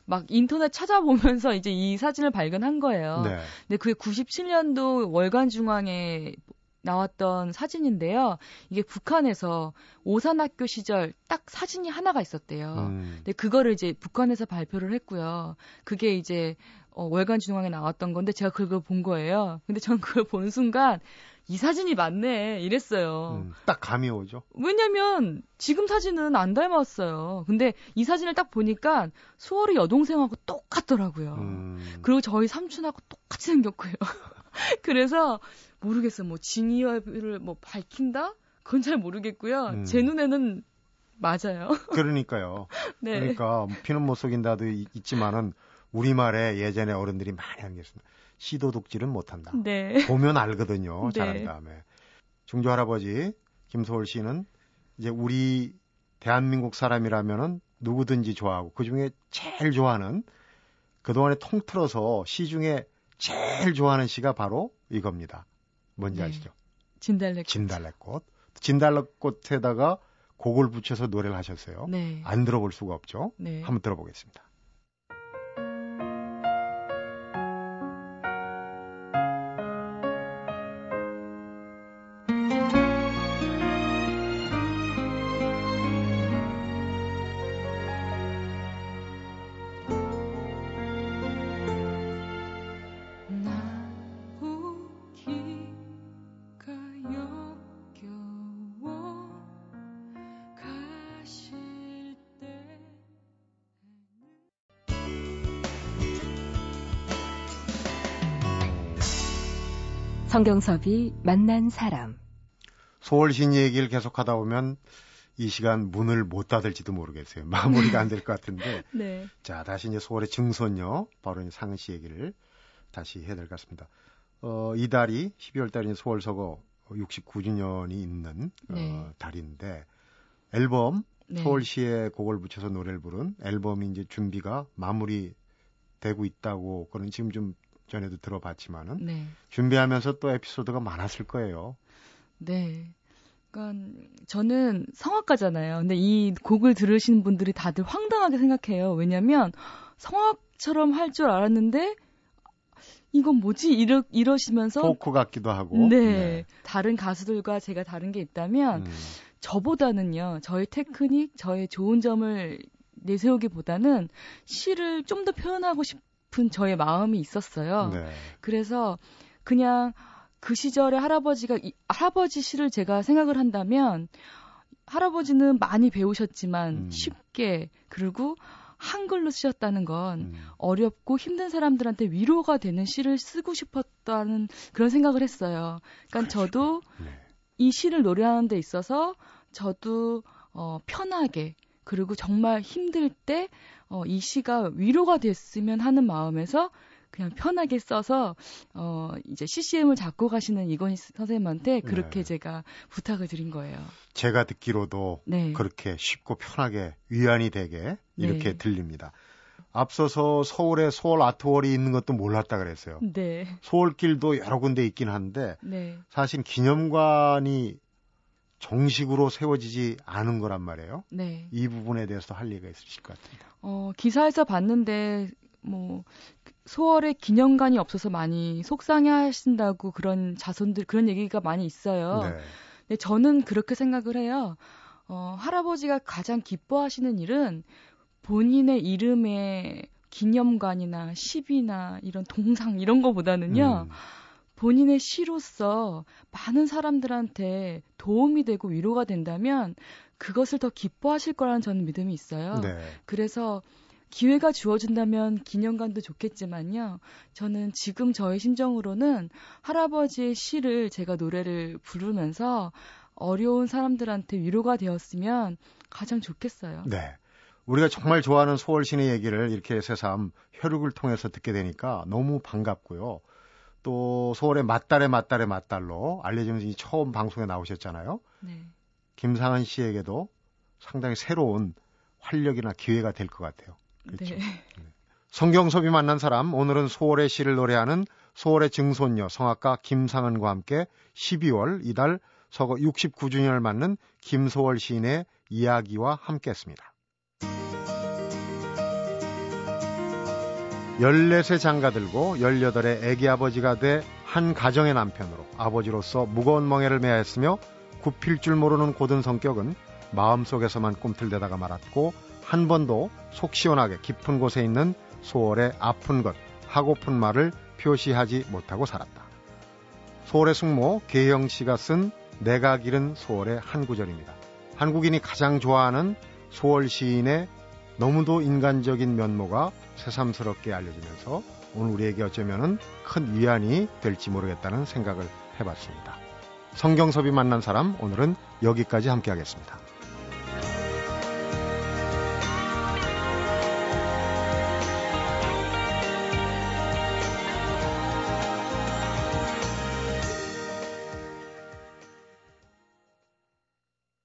막 0.06 0.25
인터넷 0.27 0.73
찾아보면서 0.73 1.54
이제 1.56 1.71
이 1.71 1.95
사진을 1.95 2.32
발견한 2.32 2.82
거예요. 2.82 3.21
네. 3.23 3.39
근데 3.67 3.77
그게 3.77 3.93
97년도 3.93 5.10
월간 5.13 5.47
중앙에 5.47 6.34
나왔던 6.81 7.53
사진인데요. 7.53 8.37
이게 8.69 8.81
북한에서 8.81 9.73
오산학교 10.03 10.65
시절 10.65 11.13
딱 11.27 11.43
사진이 11.47 11.89
하나가 11.89 12.21
있었대요. 12.21 12.73
음, 12.77 13.13
근데 13.17 13.31
그거를 13.33 13.73
이제 13.73 13.93
북한에서 13.93 14.45
발표를 14.45 14.93
했고요. 14.93 15.55
그게 15.83 16.15
이제 16.15 16.55
어, 16.91 17.05
월간 17.05 17.39
중앙에 17.39 17.69
나왔던 17.69 18.13
건데 18.13 18.31
제가 18.31 18.51
그걸 18.51 18.81
본 18.81 19.03
거예요. 19.03 19.61
근데 19.65 19.79
전 19.79 19.99
그걸 19.99 20.23
본 20.25 20.49
순간 20.49 20.99
이 21.47 21.57
사진이 21.57 21.95
맞네 21.95 22.61
이랬어요. 22.61 23.43
음, 23.43 23.53
딱 23.65 23.79
감이 23.79 24.09
오죠. 24.09 24.43
왜냐면 24.53 25.41
지금 25.57 25.87
사진은 25.87 26.35
안 26.35 26.53
닮았어요. 26.53 27.45
근데 27.47 27.73
이 27.95 28.03
사진을 28.03 28.33
딱 28.33 28.51
보니까 28.51 29.09
수월이 29.37 29.75
여동생하고 29.75 30.35
똑같더라고요. 30.45 31.33
음, 31.33 31.99
그리고 32.01 32.21
저희 32.21 32.47
삼촌하고 32.47 32.99
똑같이 33.09 33.47
생겼고요. 33.47 33.93
그래서 34.81 35.39
모르겠어요. 35.79 36.27
뭐 36.27 36.37
진위를 36.37 37.39
뭐 37.39 37.55
밝힌다? 37.61 38.33
그건 38.63 38.81
잘 38.81 38.97
모르겠고요. 38.97 39.65
음. 39.67 39.85
제 39.85 40.01
눈에는 40.01 40.63
맞아요. 41.17 41.69
그러니까요. 41.91 42.67
네. 43.01 43.19
그러니까 43.19 43.67
피는 43.83 44.01
못 44.01 44.15
속인다도 44.15 44.65
이- 44.67 44.87
있지만은 44.93 45.53
우리말에 45.91 46.57
예전에 46.57 46.93
어른들이 46.93 47.31
많이 47.31 47.61
한 47.61 47.75
게 47.75 47.81
있습니다. 47.81 48.09
시도독질은 48.37 49.07
못한다. 49.09 49.51
네. 49.63 50.05
보면 50.07 50.35
알거든요. 50.37 51.09
네. 51.13 51.19
자란 51.19 51.45
다음에. 51.45 51.83
중조 52.45 52.71
할아버지 52.71 53.33
김소월 53.67 54.05
씨는 54.05 54.45
이제 54.97 55.09
우리 55.09 55.73
대한민국 56.19 56.73
사람이라면은 56.75 57.61
누구든지 57.79 58.33
좋아하고 58.35 58.71
그 58.73 58.83
중에 58.83 59.09
제일 59.29 59.71
좋아하는 59.71 60.23
그동안에 61.01 61.35
통틀어서 61.39 62.23
시 62.25 62.47
중에 62.47 62.85
제일 63.21 63.75
좋아하는 63.75 64.07
시가 64.07 64.34
바로 64.34 64.73
이겁니다. 64.89 65.45
뭔지 65.95 66.19
네. 66.19 66.27
아시죠? 66.27 66.49
진달래. 66.99 67.43
진달래꽃. 67.43 68.25
진달래꽃에다가 68.55 69.99
곡을 70.38 70.71
붙여서 70.71 71.07
노래를 71.07 71.38
하셨어요. 71.38 71.86
네. 71.88 72.21
안 72.25 72.45
들어볼 72.45 72.71
수가 72.71 72.95
없죠. 72.95 73.31
네. 73.38 73.62
한번 73.62 73.81
들어보겠습니다. 73.81 74.43
성경섭이 110.35 111.13
만난 111.23 111.69
사람. 111.69 112.17
소월신 113.01 113.53
얘기를 113.53 113.89
계속하다 113.89 114.37
보면 114.37 114.77
이 115.35 115.49
시간 115.49 115.91
문을 115.91 116.23
못 116.23 116.47
닫을지도 116.47 116.93
모르겠어요. 116.93 117.43
마무리가 117.43 117.99
안 117.99 118.07
될 118.07 118.23
것 118.23 118.39
같은데. 118.39 118.81
네. 118.95 119.27
자, 119.43 119.63
다시 119.65 119.89
이제 119.89 119.99
소월의 119.99 120.29
증손녀, 120.29 121.05
바로 121.21 121.49
상은 121.49 121.75
씨 121.75 121.91
얘기를 121.91 122.33
다시 122.91 123.19
해야 123.25 123.35
될 123.35 123.49
것 123.49 123.59
같습니다. 123.59 123.89
어, 124.41 124.73
이 124.77 124.87
달이 124.87 125.33
12월 125.37 125.69
달인 125.69 125.95
소월 125.95 126.21
서거 126.21 126.63
69주년이 126.87 127.91
있는 127.91 128.51
네. 128.69 128.89
어, 128.89 129.11
달인데 129.17 129.83
앨범 130.53 131.03
네. 131.27 131.43
소월시의 131.43 132.11
곡을 132.11 132.39
붙여서 132.39 132.69
노래를 132.69 133.01
부른 133.01 133.35
앨범이 133.43 133.85
이제 133.89 134.05
준비가 134.07 134.65
마무리 134.75 135.33
되고 135.99 136.23
있다고 136.23 136.87
그런 136.89 137.11
지금 137.11 137.31
좀 137.33 137.53
전에도 137.91 138.17
들어봤지만은 138.17 139.06
네. 139.06 139.25
준비하면서 139.49 140.19
또 140.19 140.32
에피소드가 140.32 140.80
많았을 140.80 141.25
거예요. 141.25 141.75
네. 142.39 142.93
그러니까 143.51 143.99
저는 144.27 144.86
성악가잖아요. 144.93 145.80
근데 145.80 145.95
이 145.95 146.34
곡을 146.41 146.73
들으신 146.73 147.21
분들이 147.21 147.51
다들 147.54 147.84
황당하게 147.84 148.38
생각해요. 148.38 148.93
왜냐면 148.93 149.51
성악처럼 149.97 150.93
할 150.93 151.12
줄 151.12 151.30
알았는데 151.30 151.95
이건 153.13 153.36
뭐지? 153.36 153.73
이러, 153.73 154.04
이러시면서 154.10 154.82
포크 154.82 155.12
같기도 155.12 155.51
하고. 155.51 155.77
네. 155.89 155.99
네. 155.99 156.45
다른 156.63 156.95
가수들과 156.95 157.60
제가 157.60 157.84
다른 157.84 158.13
게 158.13 158.21
있다면 158.21 158.86
음. 158.86 158.91
저보다는요. 159.41 160.39
저의 160.41 160.65
테크닉, 160.67 161.34
저의 161.36 161.67
좋은 161.67 161.99
점을 161.99 162.60
내세우기보다는 162.93 164.08
시를 164.45 165.04
좀 165.04 165.25
더 165.25 165.32
표현하고 165.34 165.84
싶 165.84 165.99
은 166.39 166.49
저의 166.49 166.77
마음이 166.77 167.19
있었어요. 167.19 167.89
네. 167.89 168.09
그래서 168.39 168.97
그냥 169.43 169.93
그 170.39 170.55
시절에 170.55 170.97
할아버지가 170.97 171.57
이, 171.61 171.73
할아버지 171.89 172.41
시를 172.41 172.69
제가 172.69 173.01
생각을 173.01 173.37
한다면 173.37 174.07
할아버지는 174.85 175.59
많이 175.59 175.89
배우셨지만 175.89 176.73
음. 176.73 176.89
쉽게 176.91 177.69
그리고 177.89 178.35
한글로 178.77 179.29
쓰셨다는 179.29 179.85
건 179.85 180.19
음. 180.19 180.33
어렵고 180.57 181.17
힘든 181.17 181.49
사람들한테 181.49 182.05
위로가 182.05 182.57
되는 182.57 182.85
시를 182.85 183.17
쓰고 183.17 183.53
싶었다는 183.53 184.47
그런 184.73 184.89
생각을 184.89 185.21
했어요. 185.21 185.79
그러니까 186.09 186.31
그렇죠. 186.31 186.45
저도 186.47 186.81
네. 186.99 187.05
이 187.57 187.71
시를 187.71 188.01
노래하는 188.01 188.47
데 188.47 188.57
있어서 188.57 189.15
저도 189.51 190.23
어, 190.53 190.79
편하게 190.85 191.55
그리고 191.83 192.15
정말 192.15 192.61
힘들 192.61 193.09
때 193.09 193.49
어, 193.91 194.06
이 194.06 194.19
시가 194.19 194.71
위로가 194.73 195.17
됐으면 195.17 195.82
하는 195.82 196.06
마음에서 196.06 196.71
그냥 197.12 197.30
편하게 197.36 197.77
써서 197.77 198.38
어 198.73 199.12
이제 199.30 199.45
CCM을 199.45 199.97
잡고 199.97 200.30
가시는 200.30 200.69
이건희 200.69 200.95
선생님한테 200.95 201.82
그렇게 201.82 202.21
네. 202.21 202.23
제가 202.23 202.63
부탁을 202.89 203.27
드린 203.27 203.51
거예요. 203.51 203.77
제가 204.13 204.45
듣기로도 204.45 205.21
네. 205.25 205.51
그렇게 205.51 205.97
쉽고 205.99 206.36
편하게 206.36 206.95
위안이 207.10 207.49
되게 207.49 207.97
이렇게 208.15 208.51
네. 208.51 208.58
들립니다. 208.58 209.12
앞서서 209.73 210.43
서울에 210.43 210.89
서울 210.89 211.21
아트월이 211.21 211.73
있는 211.73 211.91
것도 211.91 212.13
몰랐다 212.13 212.58
그랬어요. 212.58 212.99
네. 213.01 213.45
서울길도 213.62 214.39
여러 214.39 214.60
군데 214.60 214.86
있긴 214.86 215.10
한데 215.10 215.58
네. 215.62 215.97
사실 216.10 216.43
기념관이 216.43 217.77
정식으로 218.62 219.30
세워지지 219.30 219.97
않은 220.06 220.39
거란 220.39 220.62
말이에요. 220.62 221.04
네. 221.12 221.47
이 221.52 221.67
부분에 221.67 222.06
대해서 222.06 222.34
할 222.34 222.52
얘기가 222.52 222.69
있으실 222.69 223.04
것 223.04 223.17
같습니다. 223.17 223.47
어, 223.62 223.91
기사에서 223.97 224.43
봤는데 224.45 225.30
뭐 225.62 226.04
소월에 226.65 227.13
기념관이 227.13 227.78
없어서 227.78 228.10
많이 228.10 228.63
속상해 228.63 229.10
하신다고 229.10 229.91
그런 229.91 230.36
자손들 230.38 230.86
그런 230.86 231.10
얘기가 231.10 231.41
많이 231.41 231.65
있어요. 231.65 232.21
네. 232.24 232.38
근데 232.88 232.95
저는 232.97 233.41
그렇게 233.43 233.76
생각을 233.76 234.15
해요. 234.15 234.56
어, 235.08 235.36
할아버지가 235.39 236.00
가장 236.00 236.41
기뻐하시는 236.41 237.19
일은 237.19 237.63
본인의 238.21 238.80
이름에 238.80 239.82
기념관이나 240.12 241.15
시비나 241.15 242.00
이런 242.04 242.24
동상 242.26 242.80
이런 242.80 243.02
거보다는요. 243.02 243.88
음. 243.89 243.91
본인의 244.62 245.00
시로서 245.00 246.06
많은 246.30 246.67
사람들한테 246.67 247.82
도움이 247.97 248.43
되고 248.43 248.67
위로가 248.67 249.06
된다면 249.06 249.74
그것을 250.19 250.60
더 250.60 250.69
기뻐하실 250.69 251.34
거라는 251.34 251.62
저는 251.62 251.86
믿음이 251.86 252.13
있어요. 252.13 252.62
네. 252.62 252.78
그래서 253.06 253.63
기회가 254.12 254.52
주어진다면 254.52 255.39
기념관도 255.45 256.02
좋겠지만요. 256.02 257.00
저는 257.34 257.71
지금 257.74 258.13
저의 258.13 258.38
심정으로는 258.38 259.32
할아버지의 259.62 260.36
시를 260.36 260.91
제가 260.91 261.15
노래를 261.15 261.80
부르면서 261.82 262.71
어려운 263.15 263.65
사람들한테 263.65 264.38
위로가 264.38 264.78
되었으면 264.78 265.58
가장 265.89 266.21
좋겠어요. 266.21 266.84
네. 266.86 267.15
우리가 267.65 267.88
정말 267.88 268.21
좋아하는 268.21 268.58
소월신의 268.58 269.10
얘기를 269.10 269.50
이렇게 269.50 269.82
새삼 269.82 270.32
혈육을 270.54 270.91
통해서 270.91 271.30
듣게 271.30 271.52
되니까 271.52 272.04
너무 272.06 272.39
반갑고요. 272.43 273.21
또 273.83 274.33
소월의 274.35 274.63
맞달의 274.63 275.07
맞달의 275.07 275.47
맞달로 275.47 276.21
알려지면서 276.23 276.75
처음 276.77 277.11
방송에 277.11 277.45
나오셨잖아요. 277.45 278.19
네. 278.41 278.63
김상한 279.15 279.63
씨에게도 279.63 280.27
상당히 280.79 281.15
새로운 281.15 281.73
활력이나 282.19 282.71
기회가 282.73 283.11
될 283.11 283.27
것 283.27 283.43
같아요. 283.43 283.75
그렇죠. 284.07 284.35
네. 284.35 284.39
네. 284.39 284.83
성경섭이 285.29 285.89
만난 285.89 286.19
사람 286.19 286.53
오늘은 286.53 286.87
소월의 286.87 287.29
시를 287.29 287.55
노래하는 287.55 288.05
소월의 288.35 288.69
증손녀 288.69 289.29
성악가 289.29 289.77
김상은과 289.81 290.49
함께 290.49 290.85
12월 291.13 291.81
이달 291.83 292.19
서거 292.49 292.75
69주년을 292.75 293.59
맞는 293.61 293.97
김소월 294.21 294.77
시인의 294.79 295.25
이야기와 295.49 296.19
함께했습니다. 296.21 296.90
14세 301.01 301.59
장가 301.59 301.89
들고 301.89 302.37
18의 302.37 303.03
애기 303.03 303.27
아버지가 303.27 303.75
돼 303.75 304.01
한 304.31 304.53
가정의 304.53 304.93
남편으로 304.93 305.45
아버지로서 305.57 306.25
무거운 306.25 306.69
멍에를 306.69 306.99
매야 306.99 307.15
했으며 307.15 307.57
굽힐 308.01 308.37
줄 308.37 308.55
모르는 308.55 308.93
고든 308.93 309.21
성격은 309.21 309.75
마음속에서만 310.11 310.95
꿈틀대다가 310.95 311.57
말았고 311.57 312.13
한 312.41 312.69
번도 312.69 313.09
속 313.31 313.53
시원하게 313.53 313.97
깊은 314.01 314.39
곳에 314.39 314.63
있는 314.63 314.93
소월의 315.21 315.73
아픈 315.79 316.23
것, 316.23 316.33
하고픈 316.65 317.11
말을 317.11 317.51
표시하지 317.81 318.45
못하고 318.51 318.85
살았다. 318.85 319.21
소월의 320.27 320.55
숙모 320.55 321.01
계영 321.07 321.49
씨가 321.49 321.75
쓴 321.75 322.11
내가 322.39 322.77
기른 322.77 323.15
소월의 323.15 323.59
한 323.61 323.85
구절입니다. 323.85 324.31
한국인이 324.77 325.19
가장 325.19 325.59
좋아하는 325.59 326.15
소월 326.51 326.87
시인의 326.87 327.49
너무도 328.01 328.41
인간적인 328.41 329.15
면모가 329.15 329.71
새삼스럽게 329.95 330.73
알려지면서 330.73 331.43
오늘 331.75 331.93
우리에게 331.93 332.23
어쩌면은 332.23 332.79
큰 333.05 333.37
위안이 333.37 333.87
될지 334.01 334.31
모르겠다는 334.31 334.85
생각을 334.85 335.23
해봤습니다. 335.59 336.17
성경섭이 336.73 337.29
만난 337.29 337.61
사람 337.61 337.95
오늘은 337.99 338.35
여기까지 338.63 339.07
함께 339.09 339.29
하겠습니다. 339.29 339.77